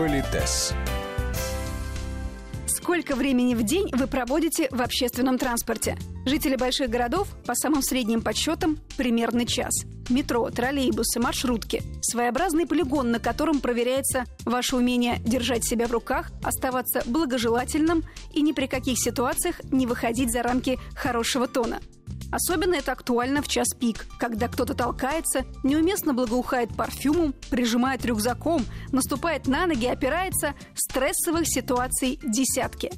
[0.00, 0.72] Политес.
[2.66, 5.98] Сколько времени в день вы проводите в общественном транспорте?
[6.24, 9.84] Жители больших городов, по самым средним подсчетам, примерно час.
[10.08, 11.82] Метро, троллейбусы, маршрутки.
[12.00, 18.52] Своеобразный полигон, на котором проверяется ваше умение держать себя в руках, оставаться благожелательным и ни
[18.52, 21.78] при каких ситуациях не выходить за рамки хорошего тона.
[22.30, 29.46] Особенно это актуально в час пик, когда кто-то толкается, неуместно благоухает парфюмом, прижимает рюкзаком, наступает
[29.46, 32.92] на ноги, опирается, стрессовых ситуаций десятки.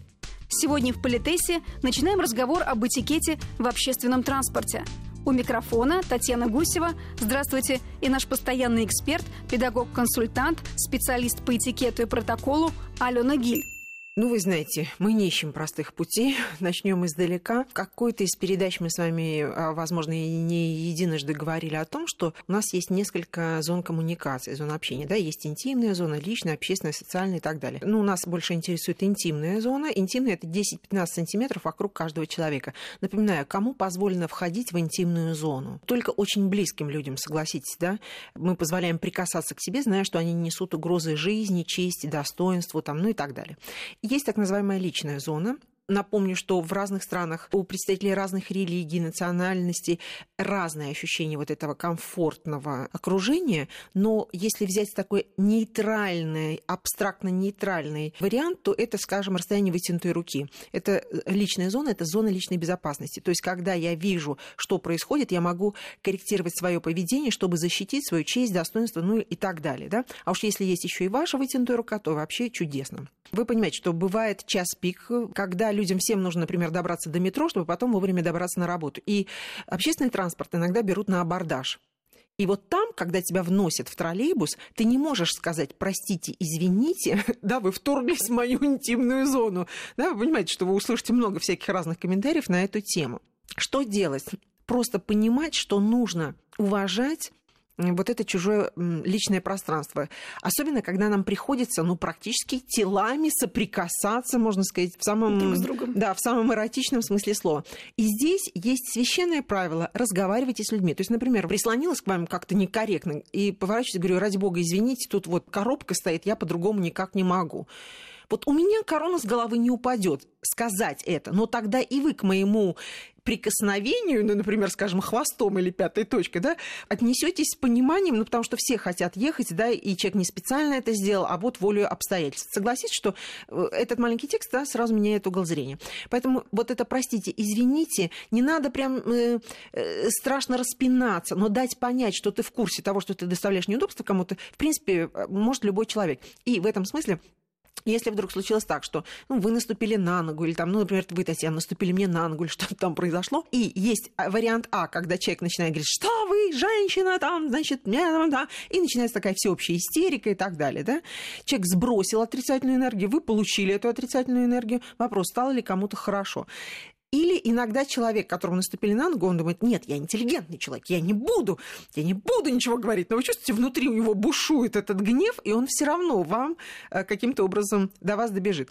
[0.48, 4.84] Сегодня в Политесе начинаем разговор об этикете в общественном транспорте.
[5.24, 6.90] У микрофона Татьяна Гусева.
[7.18, 7.80] Здравствуйте.
[8.00, 13.71] И наш постоянный эксперт, педагог-консультант, специалист по этикету и протоколу Алена Гиль.
[14.14, 16.36] Ну, вы знаете, мы не ищем простых путей.
[16.60, 17.64] Начнем издалека.
[17.64, 22.34] В какой-то из передач мы с вами, а, возможно, не единожды говорили о том, что
[22.46, 25.06] у нас есть несколько зон коммуникации, зон общения.
[25.06, 25.14] Да?
[25.14, 27.80] Есть интимная зона, личная, общественная, социальная и так далее.
[27.82, 29.86] Ну, нас больше интересует интимная зона.
[29.86, 32.74] Интимная– это 10-15 сантиметров вокруг каждого человека.
[33.00, 35.80] Напоминаю, кому позволено входить в интимную зону?
[35.86, 37.98] Только очень близким людям, согласитесь, да?
[38.34, 43.08] Мы позволяем прикасаться к себе, зная, что они несут угрозы жизни, чести, достоинству, там, ну
[43.08, 43.56] и так далее.
[44.02, 45.56] Есть так называемая личная зона,
[45.88, 49.98] Напомню, что в разных странах у представителей разных религий, национальностей
[50.38, 58.96] разные ощущения вот этого комфортного окружения, но если взять такой нейтральный, абстрактно-нейтральный вариант, то это,
[58.96, 60.46] скажем, расстояние вытянутой руки.
[60.70, 63.18] Это э, личная зона, это зона личной безопасности.
[63.18, 68.22] То есть, когда я вижу, что происходит, я могу корректировать свое поведение, чтобы защитить свою
[68.22, 69.88] честь, достоинство, ну и так далее.
[69.88, 70.04] Да?
[70.24, 73.08] А уж если есть еще и ваша вытянутая рука, то вообще чудесно.
[73.32, 77.64] Вы понимаете, что бывает час пик, когда людям всем нужно, например, добраться до метро, чтобы
[77.64, 79.00] потом вовремя добраться на работу.
[79.06, 79.26] И
[79.66, 81.80] общественный транспорт иногда берут на абордаж.
[82.36, 87.60] И вот там, когда тебя вносят в троллейбус, ты не можешь сказать, простите, извините, да,
[87.60, 89.66] вы вторглись в мою интимную зону.
[89.96, 93.22] Да, вы понимаете, что вы услышите много всяких разных комментариев на эту тему.
[93.56, 94.24] Что делать?
[94.66, 97.32] Просто понимать, что нужно уважать
[97.90, 100.08] вот это чужое личное пространство.
[100.40, 105.38] Особенно, когда нам приходится, ну, практически телами соприкасаться, можно сказать, в самом...
[105.38, 105.92] Друг с другом.
[105.94, 107.64] Да, в самом эротичном смысле слова.
[107.96, 110.94] И здесь есть священное правило– разговаривайте с людьми.
[110.94, 115.26] То есть, например, прислонилась к вам как-то некорректно и поворачиваюсь, говорю, ради бога, извините, тут
[115.26, 117.66] вот коробка стоит, я по-другому никак не могу.
[118.32, 122.22] Вот у меня корона с головы не упадет сказать это, но тогда и вы к
[122.22, 122.76] моему
[123.24, 126.56] прикосновению, ну, например, скажем, хвостом или пятой точкой, да,
[126.88, 130.92] отнесетесь с пониманием, ну, потому что все хотят ехать, да, и человек не специально это
[130.92, 132.52] сделал, а вот волю обстоятельств.
[132.52, 133.14] Согласитесь, что
[133.48, 135.78] э, этот маленький текст, да, сразу меняет угол зрения.
[136.10, 139.38] Поэтому вот это, простите, извините, не надо прям э,
[139.72, 144.04] э, страшно распинаться, но дать понять, что ты в курсе того, что ты доставляешь неудобства
[144.04, 146.20] кому-то, в принципе, э, может любой человек.
[146.44, 147.20] И в этом смысле
[147.84, 151.24] если вдруг случилось так, что ну, вы наступили на ногу, или там, ну, например, вы,
[151.24, 155.18] Татьяна, наступили мне на ногу, или что-то там произошло, и есть а, вариант А, когда
[155.18, 160.30] человек начинает говорить, что вы, женщина, там, значит, меня, да, и начинается такая всеобщая истерика
[160.30, 161.02] и так далее, да.
[161.44, 166.46] Человек сбросил отрицательную энергию, вы получили эту отрицательную энергию, вопрос, стало ли кому-то хорошо.
[167.12, 171.12] Или иногда человек, которому наступили на ногу, он думает, нет, я интеллигентный человек, я не
[171.12, 171.58] буду,
[171.94, 173.10] я не буду ничего говорить.
[173.10, 176.56] Но вы чувствуете, внутри у него бушует этот гнев, и он все равно вам
[176.90, 178.70] э, каким-то образом до вас добежит.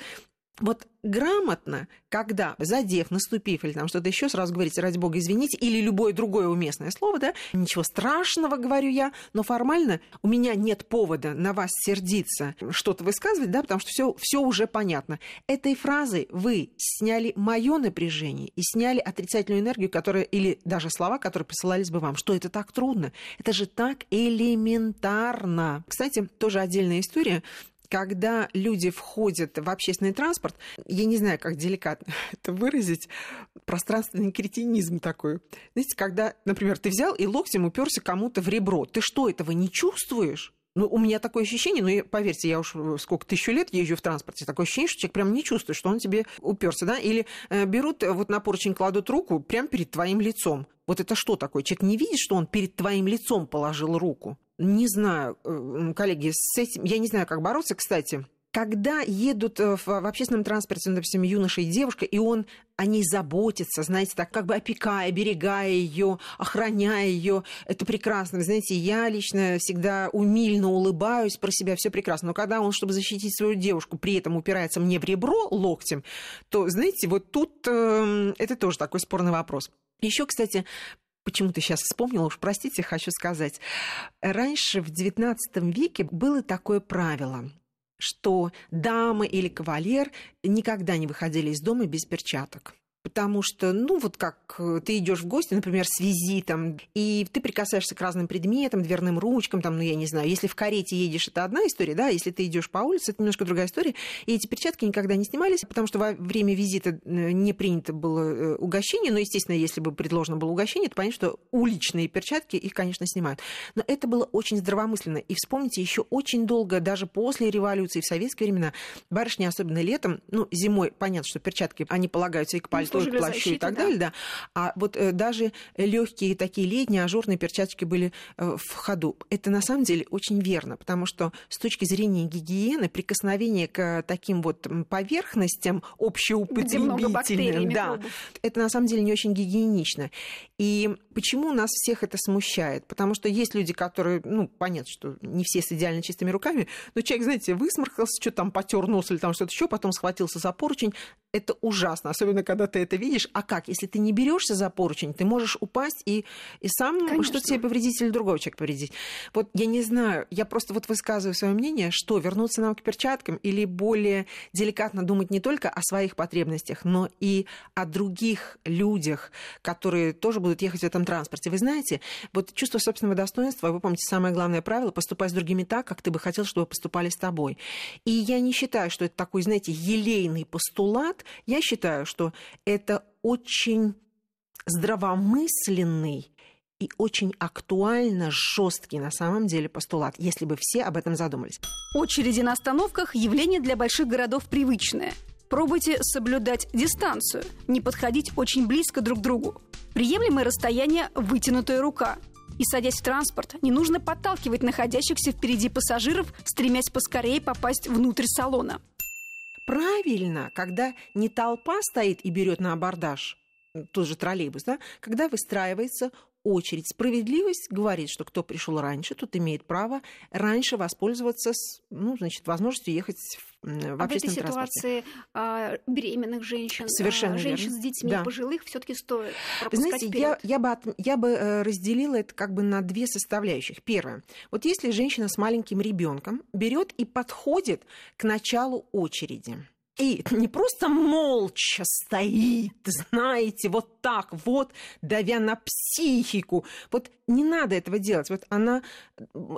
[0.61, 5.81] Вот грамотно, когда, задев, наступив или там что-то еще, сразу говорите, ради бога, извините, или
[5.81, 11.33] любое другое уместное слово, да, ничего страшного, говорю я, но формально у меня нет повода
[11.33, 15.19] на вас сердиться, что-то высказывать, да, потому что все, все уже понятно.
[15.47, 21.47] Этой фразой вы сняли мое напряжение и сняли отрицательную энергию, которая, или даже слова, которые
[21.47, 22.15] посылались бы вам.
[22.15, 23.11] Что это так трудно?
[23.39, 25.83] Это же так элементарно.
[25.87, 27.41] Кстати, тоже отдельная история
[27.91, 30.55] когда люди входят в общественный транспорт,
[30.87, 33.09] я не знаю, как деликатно это выразить,
[33.65, 35.39] пространственный кретинизм такой.
[35.73, 39.69] Знаете, когда, например, ты взял и локтем уперся кому-то в ребро, ты что, этого не
[39.69, 40.53] чувствуешь?
[40.73, 44.45] Ну, у меня такое ощущение, ну, поверьте, я уж сколько тысячу лет езжу в транспорте,
[44.45, 48.03] такое ощущение, что человек прям не чувствует, что он тебе уперся, да, или э, берут,
[48.03, 50.65] э, вот на поручень кладут руку прямо перед твоим лицом.
[50.87, 51.63] Вот это что такое?
[51.63, 54.37] Человек не видит, что он перед твоим лицом положил руку.
[54.61, 58.27] Не знаю, э, коллеги, с этим я не знаю, как бороться, кстати.
[58.51, 63.81] Когда едут э, в, общественном транспорте, допустим, юноша и девушка, и он о ней заботится,
[63.81, 68.37] знаете, так как бы опекая, берегая ее, охраняя ее, это прекрасно.
[68.37, 72.27] Вы знаете, я лично всегда умильно улыбаюсь про себя, все прекрасно.
[72.27, 76.03] Но когда он, чтобы защитить свою девушку, при этом упирается мне в ребро локтем,
[76.49, 79.71] то, знаете, вот тут э, это тоже такой спорный вопрос.
[80.01, 80.65] Еще, кстати,
[81.23, 83.59] почему-то сейчас вспомнила, уж простите, хочу сказать.
[84.21, 87.49] Раньше, в XIX веке, было такое правило.
[88.03, 90.11] что дама или кавалер
[90.43, 92.73] никогда не выходили из дома без перчаток.
[93.03, 97.41] Потому что, ну, вот как э, ты идешь в гости, например, с визитом, и ты
[97.41, 101.27] прикасаешься к разным предметам, дверным ручкам, там, ну, я не знаю, если в карете едешь,
[101.27, 103.95] это одна история, да, если ты идешь по улице, это немножко другая история.
[104.27, 108.19] И эти перчатки никогда не снимались, потому что во время визита э, не принято было
[108.19, 112.73] э, угощение, но, естественно, если бы предложено было угощение, то понятно, что уличные перчатки их,
[112.75, 113.39] конечно, снимают.
[113.73, 115.17] Но это было очень здравомысленно.
[115.17, 118.73] И вспомните, еще очень долго, даже после революции, в советские времена,
[119.09, 123.33] барышни, особенно летом, ну, зимой, понятно, что перчатки, они полагаются и к пальцу, к плащу
[123.33, 123.81] защиты, и так да.
[123.81, 124.13] далее, да.
[124.55, 129.17] А вот э, даже легкие такие летние ажурные перчатки были э, в ходу.
[129.29, 134.41] Это на самом деле очень верно, потому что с точки зрения гигиены прикосновение к таким
[134.41, 137.99] вот поверхностям общеупотребительным, да,
[138.41, 140.11] это на самом деле не очень гигиенично.
[140.57, 142.85] И почему нас всех это смущает?
[142.85, 147.01] Потому что есть люди, которые, ну, понятно, что не все с идеально чистыми руками, но
[147.01, 150.93] человек, знаете, высморкался, что там потер нос или там что-то еще, потом схватился за поручень.
[151.33, 153.29] Это ужасно, особенно когда ты это видишь.
[153.33, 153.67] А как?
[153.67, 156.25] Если ты не берешься за поручень, ты можешь упасть и,
[156.59, 158.91] и сам что-то себе повредить или другого человека повредить.
[159.33, 163.35] Вот я не знаю, я просто вот высказываю свое мнение, что вернуться нам к перчаткам
[163.37, 169.31] или более деликатно думать не только о своих потребностях, но и о других людях,
[169.61, 171.49] которые тоже будут ехать в этом транспорте.
[171.49, 172.01] Вы знаете,
[172.33, 176.11] вот чувство собственного достоинства, вы помните, самое главное правило– поступать с другими так, как ты
[176.11, 177.57] бы хотел, чтобы поступали с тобой.
[178.05, 181.25] И я не считаю, что это такой, знаете, елейный постулат.
[181.45, 182.33] Я считаю, что
[182.75, 183.95] это очень
[184.65, 186.31] здравомысленный
[186.79, 191.59] и очень актуально жесткий на самом деле постулат, если бы все об этом задумались.
[191.95, 195.13] Очереди на остановках– явление для больших городов привычное.
[195.49, 199.61] Пробуйте соблюдать дистанцию, не подходить очень близко друг к другу.
[199.93, 202.17] Приемлемое расстояние– вытянутая рука.
[202.57, 208.81] И, садясь в транспорт, не нужно подталкивать находящихся впереди пассажиров, стремясь поскорее попасть внутрь салона.
[209.65, 213.37] Правильно, когда не толпа стоит и берет на абордаж,
[213.91, 216.11] тот же троллейбус, да, когда выстраивается
[216.43, 216.87] очередь.
[216.87, 220.01] Справедливость говорит, что кто пришел раньше, тот имеет право
[220.31, 221.51] раньше воспользоваться,
[221.89, 225.03] ну, значит, возможностью ехать в, в а в этой ситуации
[225.33, 227.79] а, беременных женщин, Совершенно а, женщин верно.
[227.79, 228.23] с детьми, да.
[228.23, 229.33] пожилых все-таки стоит
[229.71, 230.39] Знаете, вперед.
[230.43, 233.83] я, я, бы от, я бы э, разделила это как бы на две составляющих.
[233.83, 234.23] Первое.
[234.49, 237.83] Вот если женщина с маленьким ребенком берет и подходит
[238.17, 239.57] к началу очереди,
[239.97, 244.71] и не просто молча стоит, знаете, вот так вот,
[245.01, 246.65] давя на психику.
[246.91, 248.29] Вот не надо этого делать.
[248.29, 248.81] Вот она...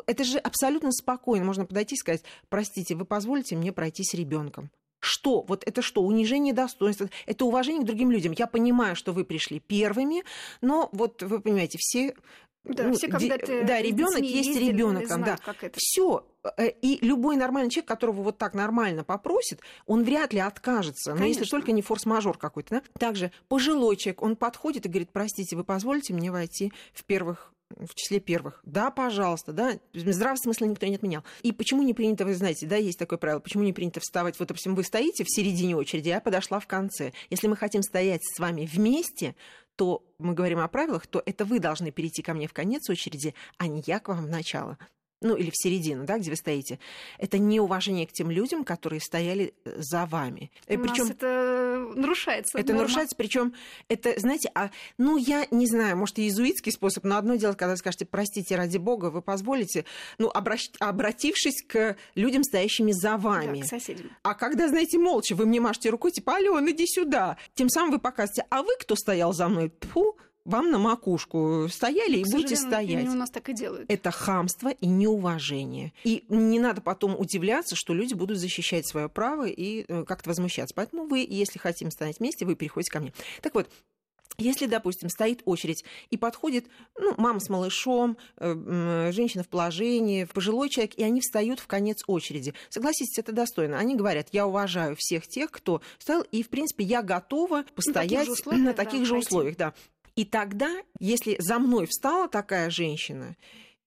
[0.08, 1.46] Это же абсолютно спокойно.
[1.46, 4.72] Можно подойти и сказать, простите, вы позволите мне пройти с ребенком.
[5.00, 5.42] Что?
[5.42, 6.02] Вот это что?
[6.02, 7.10] Унижение достоинства.
[7.26, 8.34] Это уважение к другим людям.
[8.38, 10.24] Я понимаю, что вы пришли первыми,
[10.62, 12.16] но вот вы понимаете, все
[12.64, 15.38] да, ну, все когда-то да, ребенок есть ребенок, да.
[15.76, 16.26] Все.
[16.58, 21.12] Э, и любой нормальный человек, которого вот так нормально попросит, он вряд ли откажется.
[21.12, 21.22] Конечно.
[21.22, 22.76] Но если только не форс-мажор какой-то.
[22.76, 22.84] Да?
[22.98, 27.96] Также пожилой человек, он подходит и говорит, простите, вы позволите мне войти в первых в
[27.96, 28.62] числе первых.
[28.64, 29.80] Да, пожалуйста, да.
[29.94, 31.24] Здравого смысла никто не отменял.
[31.42, 34.48] И почему не принято, вы знаете, да, есть такое правило, почему не принято вставать, вот,
[34.48, 37.14] допустим, вы стоите в середине очереди, я подошла в конце.
[37.30, 39.36] Если мы хотим стоять с вами вместе,
[39.76, 43.34] то мы говорим о правилах, то это вы должны перейти ко мне в конец очереди,
[43.58, 44.78] а не я к вам в начало
[45.24, 46.80] ну или в середину, да, где вы стоите,
[47.18, 50.52] это неуважение к тем людям, которые стояли э, за вами.
[50.68, 52.58] У причем это нарушается.
[52.58, 52.82] Это норма.
[52.82, 53.54] нарушается, причем
[53.88, 57.78] это, знаете, а, ну я не знаю, может иезуитский способ, но одно дело, когда вы
[57.78, 59.86] скажете, простите, ради бога, вы позволите,
[60.18, 60.70] ну обращ...
[60.80, 63.60] обратившись к людям, стоящими за вами.
[63.60, 64.12] Да, к соседям.
[64.22, 68.00] А когда, знаете, молча вы мне машете рукой, типа, Алён, иди сюда, тем самым вы
[68.00, 69.72] показываете, а вы кто стоял за мной?
[69.94, 73.08] Фу, вам на макушку стояли и будете стоять.
[73.08, 73.90] у нас так и делают.
[73.90, 75.94] Это хамство и неуважение.
[76.04, 80.76] И не надо потом удивляться, что люди будут защищать свое право и э, как-то возмущаться.
[80.76, 83.14] Поэтому вы, если хотим стоять вместе, вы переходите ко мне.
[83.42, 83.70] Так вот,
[84.38, 86.66] если, допустим, стоит очередь и подходит
[87.00, 92.04] ну, мама с малышом, э, женщина в положении, пожилой человек, и они встают в конец
[92.08, 92.54] очереди.
[92.70, 93.78] Согласитесь, это достойно.
[93.78, 98.14] Они говорят, я уважаю всех тех, кто стоял, и, в принципе, я готова постоять на
[98.14, 98.66] таких же условиях.
[98.66, 99.74] На таких да, же условиях да.
[100.16, 103.36] И тогда, если за мной встала такая женщина,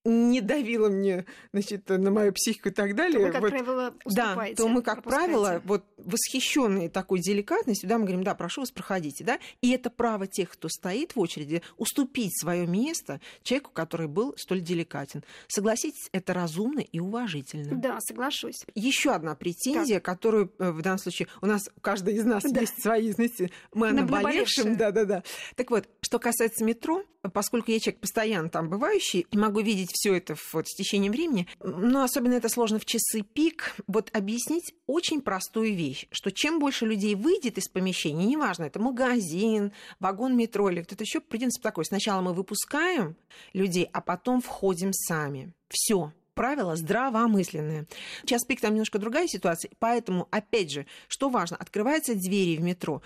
[0.07, 3.19] не давила мне, значит, на мою психику и так далее.
[3.19, 7.99] То вы, как вот, правило, Да, то мы, как правило, вот восхищенные такой деликатностью, да,
[7.99, 11.63] мы говорим, да, прошу вас, проходите, да, и это право тех, кто стоит в очереди,
[11.77, 15.25] уступить свое место человеку, который был столь деликатен.
[15.49, 17.77] Согласитесь, это разумно и уважительно.
[17.77, 18.65] Да, соглашусь.
[18.75, 20.05] Еще одна претензия, так.
[20.05, 22.61] которую э, в данном случае у нас каждый из нас да.
[22.61, 25.23] есть свои, знаете, мы о наболевшем, да, да, да.
[25.55, 30.15] Так вот, что касается метро, поскольку я человек постоянно там бывающий, и могу видеть все
[30.15, 31.49] это вот с течением времени.
[31.63, 33.77] Но особенно это сложно в часы пик.
[33.87, 39.73] Вот объяснить очень простую вещь, что чем больше людей выйдет из помещения, неважно, это магазин,
[39.99, 41.85] вагон метро или кто-то еще, принцип такой.
[41.85, 43.17] Сначала мы выпускаем
[43.53, 45.53] людей, а потом входим сами.
[45.69, 47.87] Все правило здравомысленное.
[48.21, 53.03] Сейчас пик там немножко другая ситуация, поэтому, опять же, что важно, открываются двери в метро.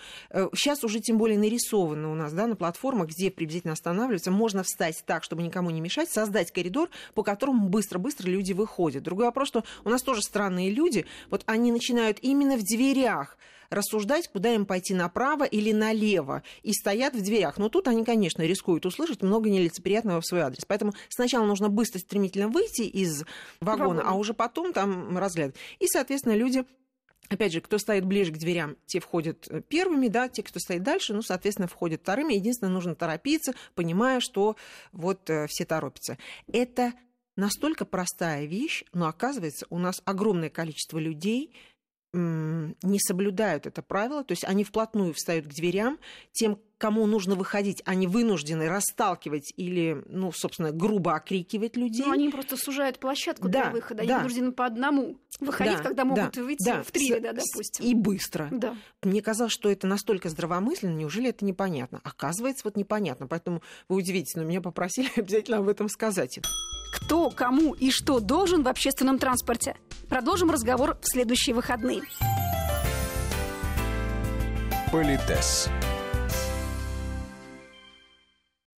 [0.52, 4.64] Сейчас э, уже тем более нарисовано у нас да, на платформах, где приблизительно останавливаются, можно
[4.64, 9.04] встать так, чтобы никому не мешать, создать коридор, по которому быстро-быстро люди выходят.
[9.04, 13.38] Другой вопрос, что у нас тоже странные люди, вот они начинают именно в дверях
[13.71, 17.59] рассуждать, куда им пойти направо или налево, и стоят в дверях.
[17.59, 20.65] Но тут они, конечно, рискуют услышать много нелицеприятного в свой адрес.
[20.67, 23.25] Поэтому сначала нужно быстро, стремительно выйти из
[23.61, 24.03] вагона, Вагон.
[24.05, 25.57] а уже потом там разглядывать.
[25.79, 26.65] И, соответственно, люди
[27.29, 31.15] Опять же, кто стоит ближе к дверям, те входят первыми, да, те, кто стоит дальше,
[31.15, 32.35] ну, соответственно, входят вторыми.
[32.35, 34.57] Единственное, нужно торопиться, понимая, что
[34.91, 36.19] вот э, все торопятся.
[36.53, 36.93] Это
[37.37, 41.55] настолько простая вещь, но оказывается, у нас огромное количество людей
[42.12, 45.99] не соблюдают это правило, то есть они вплотную встают к дверям,
[46.33, 52.05] тем, кому нужно выходить, они вынуждены расталкивать или, ну, собственно, грубо окрикивать людей.
[52.05, 54.19] Ну, они просто сужают площадку да, для выхода, они да.
[54.19, 57.85] вынуждены по одному выходить, да, когда могут да, выйти да, в три ряда, допустим.
[57.85, 58.49] И быстро.
[58.50, 58.76] Да.
[59.02, 62.00] Мне казалось, что это настолько здравомысленно, неужели это непонятно?
[62.02, 66.40] Оказывается, вот непонятно, поэтому вы удивитесь, но меня попросили обязательно об этом сказать.
[66.93, 69.76] Кто, кому и что должен в общественном транспорте?
[70.11, 72.02] Продолжим разговор в следующие выходные.
[74.90, 75.71] Политес.